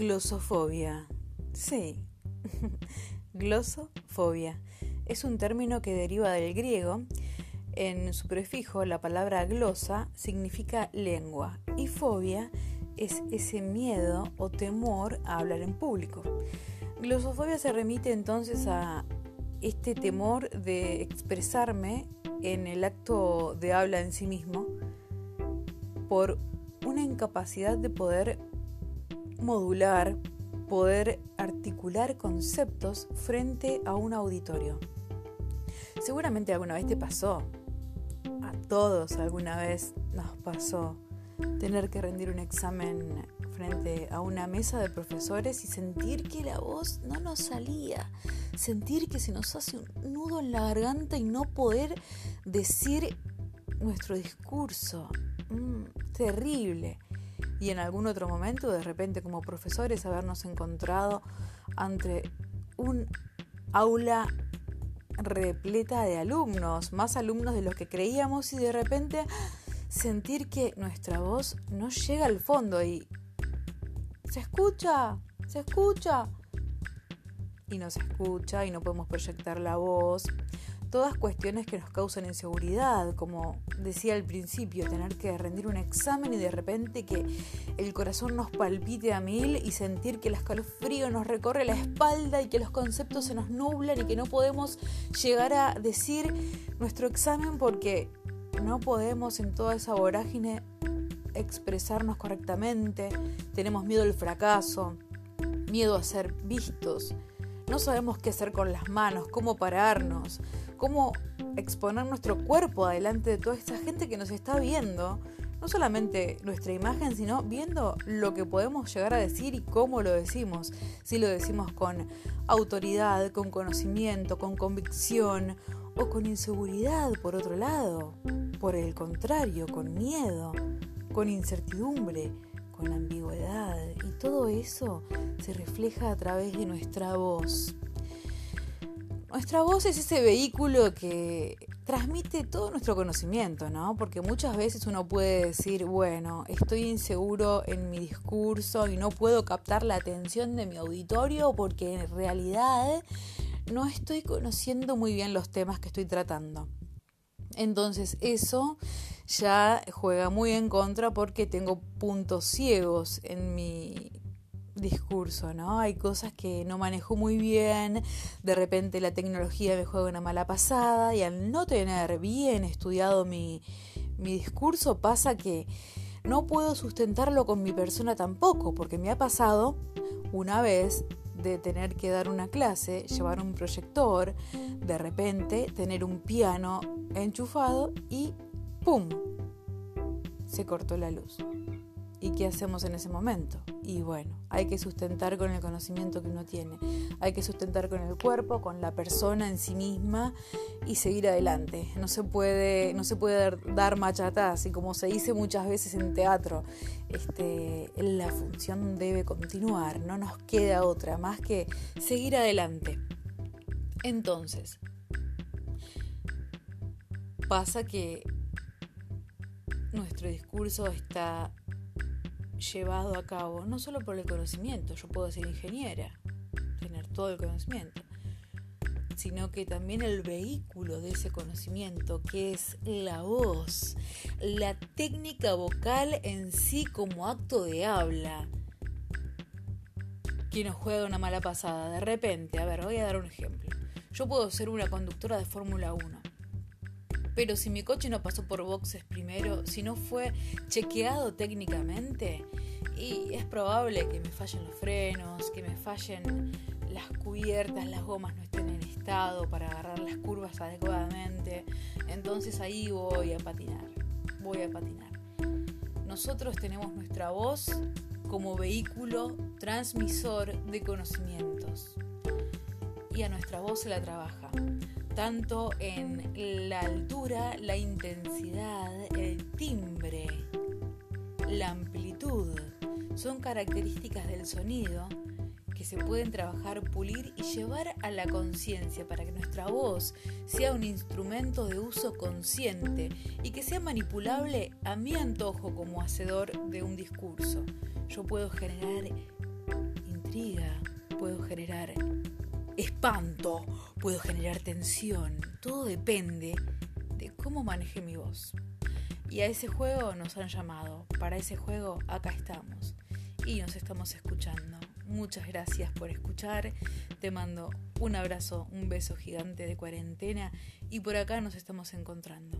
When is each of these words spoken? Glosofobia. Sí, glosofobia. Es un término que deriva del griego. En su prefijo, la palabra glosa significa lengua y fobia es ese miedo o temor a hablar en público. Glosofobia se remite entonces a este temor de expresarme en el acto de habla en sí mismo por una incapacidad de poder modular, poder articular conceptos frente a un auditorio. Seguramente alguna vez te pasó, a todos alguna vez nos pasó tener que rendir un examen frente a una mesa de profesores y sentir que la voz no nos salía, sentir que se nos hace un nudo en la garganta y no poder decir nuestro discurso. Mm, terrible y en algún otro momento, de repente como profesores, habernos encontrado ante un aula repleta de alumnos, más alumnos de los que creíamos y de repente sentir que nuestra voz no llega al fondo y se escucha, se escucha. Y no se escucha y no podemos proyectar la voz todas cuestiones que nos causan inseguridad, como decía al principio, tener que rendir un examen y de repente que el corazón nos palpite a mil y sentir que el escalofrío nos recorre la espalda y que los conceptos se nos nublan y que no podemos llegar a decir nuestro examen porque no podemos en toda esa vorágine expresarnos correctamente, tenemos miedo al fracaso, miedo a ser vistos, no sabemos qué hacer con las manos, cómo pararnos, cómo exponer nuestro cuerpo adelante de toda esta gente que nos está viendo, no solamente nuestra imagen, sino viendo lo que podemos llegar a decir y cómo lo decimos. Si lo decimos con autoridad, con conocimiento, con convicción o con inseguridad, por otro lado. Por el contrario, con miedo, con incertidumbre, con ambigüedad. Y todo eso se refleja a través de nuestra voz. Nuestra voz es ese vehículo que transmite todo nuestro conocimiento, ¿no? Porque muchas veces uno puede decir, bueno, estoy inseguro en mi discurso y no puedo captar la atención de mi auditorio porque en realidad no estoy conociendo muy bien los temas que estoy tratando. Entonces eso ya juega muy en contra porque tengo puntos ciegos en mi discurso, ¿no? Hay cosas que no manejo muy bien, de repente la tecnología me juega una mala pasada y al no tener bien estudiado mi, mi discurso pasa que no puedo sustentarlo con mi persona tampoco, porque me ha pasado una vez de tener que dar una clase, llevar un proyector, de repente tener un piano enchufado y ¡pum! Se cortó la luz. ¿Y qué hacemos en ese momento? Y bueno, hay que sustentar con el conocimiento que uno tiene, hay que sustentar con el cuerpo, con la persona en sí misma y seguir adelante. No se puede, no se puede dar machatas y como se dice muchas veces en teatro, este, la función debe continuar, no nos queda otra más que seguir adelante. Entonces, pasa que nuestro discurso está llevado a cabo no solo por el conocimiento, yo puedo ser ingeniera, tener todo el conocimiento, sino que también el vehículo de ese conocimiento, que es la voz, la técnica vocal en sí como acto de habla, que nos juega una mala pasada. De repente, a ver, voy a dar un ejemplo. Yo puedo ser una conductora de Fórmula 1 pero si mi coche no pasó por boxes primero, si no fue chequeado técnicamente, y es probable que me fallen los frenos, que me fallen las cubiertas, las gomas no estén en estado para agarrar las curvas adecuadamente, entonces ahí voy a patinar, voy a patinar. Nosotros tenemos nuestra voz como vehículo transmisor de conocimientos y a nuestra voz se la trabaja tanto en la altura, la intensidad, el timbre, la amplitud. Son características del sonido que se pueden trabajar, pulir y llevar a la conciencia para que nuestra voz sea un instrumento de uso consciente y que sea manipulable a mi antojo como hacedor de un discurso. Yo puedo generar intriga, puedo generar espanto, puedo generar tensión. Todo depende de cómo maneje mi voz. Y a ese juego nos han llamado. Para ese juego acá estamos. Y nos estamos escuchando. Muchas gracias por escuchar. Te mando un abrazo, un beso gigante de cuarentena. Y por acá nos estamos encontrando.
Glosofobia. 0.00 1.06
Sí, 1.52 1.94
glosofobia. 3.34 4.58
Es 5.04 5.24
un 5.24 5.36
término 5.36 5.82
que 5.82 5.92
deriva 5.92 6.30
del 6.30 6.54
griego. 6.54 7.02
En 7.74 8.14
su 8.14 8.26
prefijo, 8.26 8.86
la 8.86 9.02
palabra 9.02 9.44
glosa 9.44 10.08
significa 10.14 10.88
lengua 10.94 11.60
y 11.76 11.86
fobia 11.86 12.50
es 12.96 13.22
ese 13.30 13.60
miedo 13.60 14.32
o 14.38 14.48
temor 14.48 15.20
a 15.26 15.36
hablar 15.36 15.60
en 15.60 15.74
público. 15.74 16.22
Glosofobia 17.02 17.58
se 17.58 17.70
remite 17.70 18.12
entonces 18.12 18.66
a 18.68 19.04
este 19.60 19.94
temor 19.94 20.48
de 20.48 21.02
expresarme 21.02 22.06
en 22.40 22.66
el 22.66 22.84
acto 22.84 23.54
de 23.54 23.74
habla 23.74 24.00
en 24.00 24.14
sí 24.14 24.26
mismo 24.26 24.64
por 26.08 26.38
una 26.86 27.02
incapacidad 27.02 27.76
de 27.76 27.90
poder 27.90 28.38
modular, 29.40 30.16
poder 30.68 31.20
articular 31.36 32.16
conceptos 32.16 33.08
frente 33.14 33.80
a 33.84 33.94
un 33.94 34.12
auditorio. 34.14 34.78
Seguramente 36.00 36.52
alguna 36.52 36.74
vez 36.74 36.86
te 36.86 36.96
pasó, 36.96 37.42
a 38.42 38.52
todos 38.68 39.12
alguna 39.12 39.56
vez 39.56 39.94
nos 40.12 40.36
pasó 40.38 40.96
tener 41.58 41.90
que 41.90 42.00
rendir 42.00 42.30
un 42.30 42.38
examen 42.38 43.26
frente 43.52 44.08
a 44.10 44.20
una 44.20 44.46
mesa 44.46 44.78
de 44.78 44.88
profesores 44.88 45.64
y 45.64 45.66
sentir 45.66 46.28
que 46.28 46.42
la 46.44 46.58
voz 46.58 47.00
no 47.00 47.20
nos 47.20 47.40
salía, 47.40 48.10
sentir 48.56 49.08
que 49.08 49.18
se 49.18 49.32
nos 49.32 49.54
hace 49.56 49.78
un 49.78 50.12
nudo 50.12 50.40
en 50.40 50.52
la 50.52 50.62
garganta 50.62 51.16
y 51.16 51.24
no 51.24 51.42
poder 51.42 51.94
decir 52.44 53.16
nuestro 53.80 54.16
discurso. 54.16 55.08
Mm, 55.50 55.84
terrible 56.12 56.98
y 57.60 57.70
en 57.70 57.78
algún 57.78 58.06
otro 58.06 58.26
momento, 58.26 58.72
de 58.72 58.82
repente 58.82 59.22
como 59.22 59.42
profesores, 59.42 60.06
habernos 60.06 60.44
encontrado 60.46 61.22
ante 61.76 62.30
un 62.76 63.06
aula 63.72 64.26
repleta 65.10 66.02
de 66.02 66.18
alumnos, 66.18 66.92
más 66.94 67.16
alumnos 67.16 67.54
de 67.54 67.62
los 67.62 67.74
que 67.74 67.86
creíamos 67.86 68.54
y 68.54 68.58
de 68.58 68.72
repente 68.72 69.26
sentir 69.88 70.48
que 70.48 70.72
nuestra 70.76 71.20
voz 71.20 71.56
no 71.70 71.90
llega 71.90 72.24
al 72.24 72.40
fondo 72.40 72.82
y 72.82 73.06
se 74.24 74.40
escucha, 74.40 75.18
se 75.46 75.60
escucha. 75.60 76.28
Y 77.68 77.78
no 77.78 77.88
se 77.90 78.00
escucha 78.00 78.64
y 78.64 78.72
no 78.72 78.80
podemos 78.80 79.06
proyectar 79.06 79.60
la 79.60 79.76
voz 79.76 80.24
todas 80.90 81.16
cuestiones 81.16 81.66
que 81.66 81.78
nos 81.78 81.90
causan 81.90 82.26
inseguridad, 82.26 83.14
como 83.14 83.56
decía 83.78 84.14
al 84.14 84.24
principio, 84.24 84.88
tener 84.88 85.16
que 85.16 85.38
rendir 85.38 85.66
un 85.66 85.76
examen 85.76 86.34
y 86.34 86.36
de 86.36 86.50
repente 86.50 87.04
que 87.04 87.24
el 87.76 87.94
corazón 87.94 88.36
nos 88.36 88.50
palpite 88.50 89.12
a 89.12 89.20
mil 89.20 89.56
y 89.56 89.70
sentir 89.70 90.18
que 90.18 90.28
el 90.28 90.34
escalofrío 90.34 91.10
nos 91.10 91.26
recorre 91.26 91.64
la 91.64 91.74
espalda 91.74 92.42
y 92.42 92.48
que 92.48 92.58
los 92.58 92.70
conceptos 92.70 93.26
se 93.26 93.34
nos 93.34 93.50
nublan 93.50 94.00
y 94.00 94.04
que 94.04 94.16
no 94.16 94.26
podemos 94.26 94.78
llegar 95.22 95.52
a 95.52 95.74
decir 95.74 96.34
nuestro 96.80 97.06
examen 97.06 97.56
porque 97.56 98.10
no 98.62 98.80
podemos 98.80 99.38
en 99.38 99.54
toda 99.54 99.76
esa 99.76 99.94
vorágine 99.94 100.62
expresarnos 101.34 102.16
correctamente, 102.16 103.08
tenemos 103.54 103.84
miedo 103.84 104.02
al 104.02 104.14
fracaso, 104.14 104.96
miedo 105.70 105.94
a 105.94 106.02
ser 106.02 106.32
vistos, 106.44 107.14
no 107.70 107.78
sabemos 107.78 108.18
qué 108.18 108.30
hacer 108.30 108.50
con 108.50 108.72
las 108.72 108.88
manos, 108.88 109.28
cómo 109.28 109.56
pararnos, 109.56 110.40
cómo 110.76 111.12
exponer 111.56 112.04
nuestro 112.04 112.36
cuerpo 112.44 112.84
adelante 112.84 113.30
de 113.30 113.38
toda 113.38 113.54
esta 113.54 113.78
gente 113.78 114.08
que 114.08 114.16
nos 114.16 114.32
está 114.32 114.58
viendo, 114.58 115.20
no 115.60 115.68
solamente 115.68 116.38
nuestra 116.42 116.72
imagen, 116.72 117.14
sino 117.14 117.42
viendo 117.44 117.96
lo 118.06 118.34
que 118.34 118.44
podemos 118.44 118.92
llegar 118.92 119.14
a 119.14 119.18
decir 119.18 119.54
y 119.54 119.60
cómo 119.60 120.02
lo 120.02 120.10
decimos. 120.10 120.72
Si 121.04 121.18
lo 121.18 121.28
decimos 121.28 121.72
con 121.72 122.08
autoridad, 122.48 123.30
con 123.30 123.50
conocimiento, 123.50 124.36
con 124.36 124.56
convicción 124.56 125.56
o 125.94 126.10
con 126.10 126.26
inseguridad, 126.26 127.12
por 127.22 127.36
otro 127.36 127.56
lado. 127.56 128.14
Por 128.58 128.74
el 128.74 128.94
contrario, 128.96 129.66
con 129.66 129.94
miedo, 129.94 130.52
con 131.12 131.28
incertidumbre, 131.28 132.32
con 132.80 132.92
ambigüedad. 132.92 133.76
Y 134.04 134.18
todo 134.18 134.48
eso 134.48 135.04
se 135.44 135.52
refleja 135.52 136.10
a 136.10 136.16
través 136.16 136.52
de 136.52 136.66
nuestra 136.66 137.16
voz. 137.16 137.74
Nuestra 139.28 139.62
voz 139.62 139.86
es 139.86 139.96
ese 139.96 140.22
vehículo 140.22 140.92
que 140.92 141.56
transmite 141.84 142.42
todo 142.44 142.70
nuestro 142.70 142.96
conocimiento, 142.96 143.70
¿no? 143.70 143.94
Porque 143.96 144.20
muchas 144.20 144.56
veces 144.56 144.86
uno 144.86 145.06
puede 145.06 145.46
decir, 145.46 145.84
bueno, 145.84 146.44
estoy 146.48 146.88
inseguro 146.88 147.62
en 147.66 147.90
mi 147.90 147.98
discurso 148.00 148.88
y 148.88 148.96
no 148.96 149.10
puedo 149.10 149.44
captar 149.44 149.84
la 149.84 149.96
atención 149.96 150.56
de 150.56 150.66
mi 150.66 150.78
auditorio 150.78 151.52
porque 151.52 151.94
en 151.94 152.10
realidad 152.10 153.04
no 153.72 153.86
estoy 153.86 154.22
conociendo 154.22 154.96
muy 154.96 155.14
bien 155.14 155.32
los 155.32 155.50
temas 155.50 155.78
que 155.78 155.88
estoy 155.88 156.06
tratando. 156.06 156.66
Entonces 157.56 158.16
eso 158.20 158.78
ya 159.30 159.80
juega 159.92 160.28
muy 160.28 160.50
en 160.50 160.68
contra 160.68 161.12
porque 161.12 161.46
tengo 161.46 161.80
puntos 161.98 162.44
ciegos 162.44 163.20
en 163.22 163.54
mi 163.54 164.10
discurso, 164.74 165.54
¿no? 165.54 165.78
Hay 165.78 165.94
cosas 165.94 166.32
que 166.32 166.64
no 166.64 166.78
manejo 166.78 167.14
muy 167.14 167.36
bien, 167.36 168.02
de 168.42 168.54
repente 168.54 169.00
la 169.00 169.12
tecnología 169.12 169.76
me 169.76 169.84
juega 169.84 170.08
una 170.08 170.20
mala 170.20 170.46
pasada 170.46 171.14
y 171.14 171.22
al 171.22 171.52
no 171.52 171.66
tener 171.66 172.18
bien 172.18 172.64
estudiado 172.64 173.24
mi, 173.24 173.62
mi 174.18 174.32
discurso 174.32 174.98
pasa 174.98 175.36
que 175.36 175.66
no 176.24 176.46
puedo 176.46 176.74
sustentarlo 176.74 177.46
con 177.46 177.62
mi 177.62 177.72
persona 177.72 178.16
tampoco, 178.16 178.74
porque 178.74 178.98
me 178.98 179.10
ha 179.10 179.18
pasado 179.18 179.76
una 180.32 180.60
vez 180.60 181.04
de 181.34 181.58
tener 181.58 181.94
que 181.94 182.10
dar 182.10 182.28
una 182.28 182.48
clase, 182.48 183.04
llevar 183.04 183.40
un 183.40 183.54
proyector, 183.54 184.34
de 184.84 184.98
repente 184.98 185.66
tener 185.74 186.04
un 186.04 186.20
piano 186.20 186.80
enchufado 187.14 187.92
y 188.08 188.34
¡pum! 188.84 189.08
Se 190.46 190.66
cortó 190.66 190.96
la 190.96 191.10
luz. 191.10 191.38
¿Y 192.22 192.32
qué 192.32 192.46
hacemos 192.46 192.84
en 192.84 192.94
ese 192.94 193.08
momento? 193.08 193.58
Y 193.82 194.02
bueno, 194.02 194.36
hay 194.50 194.66
que 194.66 194.76
sustentar 194.76 195.38
con 195.38 195.50
el 195.52 195.60
conocimiento 195.60 196.20
que 196.20 196.28
uno 196.28 196.44
tiene, 196.44 196.78
hay 197.18 197.32
que 197.32 197.42
sustentar 197.42 197.88
con 197.88 198.02
el 198.02 198.16
cuerpo, 198.18 198.60
con 198.60 198.82
la 198.82 198.92
persona 198.92 199.48
en 199.48 199.56
sí 199.56 199.74
misma 199.74 200.34
y 200.86 200.96
seguir 200.96 201.28
adelante. 201.28 201.88
No 201.96 202.08
se 202.08 202.22
puede, 202.22 202.92
no 202.92 203.04
se 203.04 203.16
puede 203.16 203.56
dar 203.74 203.98
machatas 203.98 204.66
y 204.66 204.70
como 204.70 204.92
se 204.92 205.06
dice 205.06 205.32
muchas 205.32 205.66
veces 205.66 205.94
en 205.94 206.12
teatro, 206.12 206.62
este, 207.08 207.90
la 207.96 208.28
función 208.28 208.98
debe 208.98 209.24
continuar, 209.24 210.00
no 210.00 210.18
nos 210.18 210.36
queda 210.38 210.84
otra 210.84 211.16
más 211.16 211.40
que 211.40 211.66
seguir 211.98 212.36
adelante. 212.36 212.98
Entonces, 214.02 214.78
pasa 217.48 217.84
que 217.84 218.24
nuestro 219.92 220.28
discurso 220.28 220.86
está 220.86 221.52
llevado 222.58 223.18
a 223.18 223.24
cabo 223.24 223.64
no 223.64 223.78
solo 223.78 224.00
por 224.00 224.18
el 224.18 224.26
conocimiento, 224.26 224.94
yo 224.94 225.08
puedo 225.08 225.30
ser 225.32 225.46
ingeniera, 225.46 226.20
tener 226.80 227.06
todo 227.08 227.30
el 227.30 227.38
conocimiento, 227.38 228.02
sino 229.16 229.50
que 229.50 229.66
también 229.66 230.02
el 230.02 230.22
vehículo 230.22 231.00
de 231.00 231.10
ese 231.10 231.30
conocimiento, 231.30 232.22
que 232.22 232.52
es 232.52 232.78
la 232.84 233.22
voz, 233.22 233.96
la 234.40 234.78
técnica 234.78 235.54
vocal 235.54 236.20
en 236.22 236.52
sí 236.52 236.84
como 236.84 237.26
acto 237.28 237.64
de 237.64 237.84
habla, 237.84 238.48
que 240.50 240.64
nos 240.64 240.74
juega 240.74 241.06
una 241.06 241.18
mala 241.18 241.40
pasada. 241.40 241.90
De 241.90 242.00
repente, 242.00 242.58
a 242.58 242.64
ver, 242.64 242.82
voy 242.82 242.96
a 242.96 243.04
dar 243.04 243.16
un 243.16 243.26
ejemplo. 243.26 243.70
Yo 244.12 244.26
puedo 244.26 244.50
ser 244.50 244.68
una 244.68 244.88
conductora 244.88 245.38
de 245.38 245.44
Fórmula 245.44 245.94
1 245.94 246.29
pero 247.40 247.56
si 247.56 247.70
mi 247.70 247.82
coche 247.82 248.10
no 248.10 248.20
pasó 248.20 248.46
por 248.46 248.62
boxes 248.62 249.02
primero, 249.02 249.66
si 249.66 249.82
no 249.82 249.96
fue 249.96 250.34
chequeado 250.68 251.32
técnicamente, 251.32 252.44
y 252.98 253.32
es 253.32 253.46
probable 253.46 254.06
que 254.10 254.20
me 254.20 254.28
fallen 254.28 254.62
los 254.64 254.74
frenos, 254.78 255.50
que 255.50 255.62
me 255.62 255.74
fallen 255.74 256.52
las 256.90 257.08
cubiertas, 257.24 257.86
las 257.86 258.02
gomas 258.02 258.36
no 258.36 258.42
estén 258.42 258.68
en 258.68 258.82
estado 258.82 259.48
para 259.48 259.68
agarrar 259.68 260.00
las 260.00 260.18
curvas 260.18 260.60
adecuadamente, 260.60 261.64
entonces 262.08 262.60
ahí 262.60 262.90
voy 262.90 263.32
a 263.32 263.38
patinar, 263.38 263.88
voy 264.42 264.60
a 264.60 264.70
patinar. 264.70 265.18
Nosotros 266.06 266.56
tenemos 266.56 266.92
nuestra 266.92 267.30
voz 267.30 267.70
como 268.28 268.54
vehículo 268.54 269.34
transmisor 269.58 270.62
de 270.64 270.82
conocimientos 270.82 271.94
y 273.14 273.22
a 273.22 273.30
nuestra 273.30 273.60
voz 273.60 273.80
se 273.80 273.88
la 273.88 274.02
trabaja 274.02 274.50
tanto 275.20 275.68
en 275.80 276.32
la 276.70 276.80
altura, 276.80 277.54
la 277.60 277.76
intensidad, 277.76 278.90
el 279.18 279.44
timbre, 279.52 280.26
la 281.46 281.72
amplitud. 281.72 282.58
Son 283.16 283.38
características 283.38 284.26
del 284.28 284.46
sonido 284.46 285.06
que 285.76 285.84
se 285.84 285.98
pueden 285.98 286.30
trabajar, 286.30 286.80
pulir 286.90 287.34
y 287.36 287.42
llevar 287.42 287.94
a 288.00 288.10
la 288.10 288.26
conciencia 288.28 289.06
para 289.06 289.26
que 289.26 289.32
nuestra 289.32 289.66
voz 289.66 290.14
sea 290.46 290.72
un 290.72 290.84
instrumento 290.84 291.66
de 291.66 291.78
uso 291.78 292.14
consciente 292.14 293.10
y 293.42 293.50
que 293.50 293.62
sea 293.62 293.78
manipulable 293.78 294.72
a 294.84 294.96
mi 294.96 295.16
antojo 295.16 295.74
como 295.74 296.00
hacedor 296.00 296.50
de 296.70 296.82
un 296.82 296.96
discurso. 296.96 297.62
Yo 298.08 298.24
puedo 298.24 298.48
generar 298.48 299.04
intriga, 300.08 300.80
puedo 301.18 301.42
generar 301.42 301.92
espanto, 302.76 303.64
puedo 304.00 304.18
generar 304.18 304.58
tensión. 304.58 305.40
Todo 305.60 305.84
depende 305.84 306.54
de 307.16 307.30
cómo 307.30 307.62
maneje 307.64 308.00
mi 308.00 308.16
voz. 308.16 308.52
Y 309.28 309.40
a 309.40 309.46
ese 309.46 309.68
juego 309.68 310.14
nos 310.14 310.36
han 310.36 310.48
llamado. 310.48 311.06
Para 311.18 311.36
ese 311.36 311.56
juego 311.56 311.98
acá 312.08 312.30
estamos. 312.30 312.94
Y 313.46 313.60
nos 313.60 313.76
estamos 313.76 314.14
escuchando. 314.14 314.78
Muchas 315.06 315.46
gracias 315.46 315.90
por 315.92 316.10
escuchar. 316.10 316.72
Te 317.20 317.30
mando 317.30 317.70
un 318.00 318.16
abrazo, 318.16 318.66
un 318.72 318.88
beso 318.88 319.16
gigante 319.16 319.66
de 319.66 319.76
cuarentena. 319.76 320.52
Y 320.88 321.00
por 321.00 321.16
acá 321.16 321.40
nos 321.40 321.54
estamos 321.54 321.94
encontrando. 321.94 322.58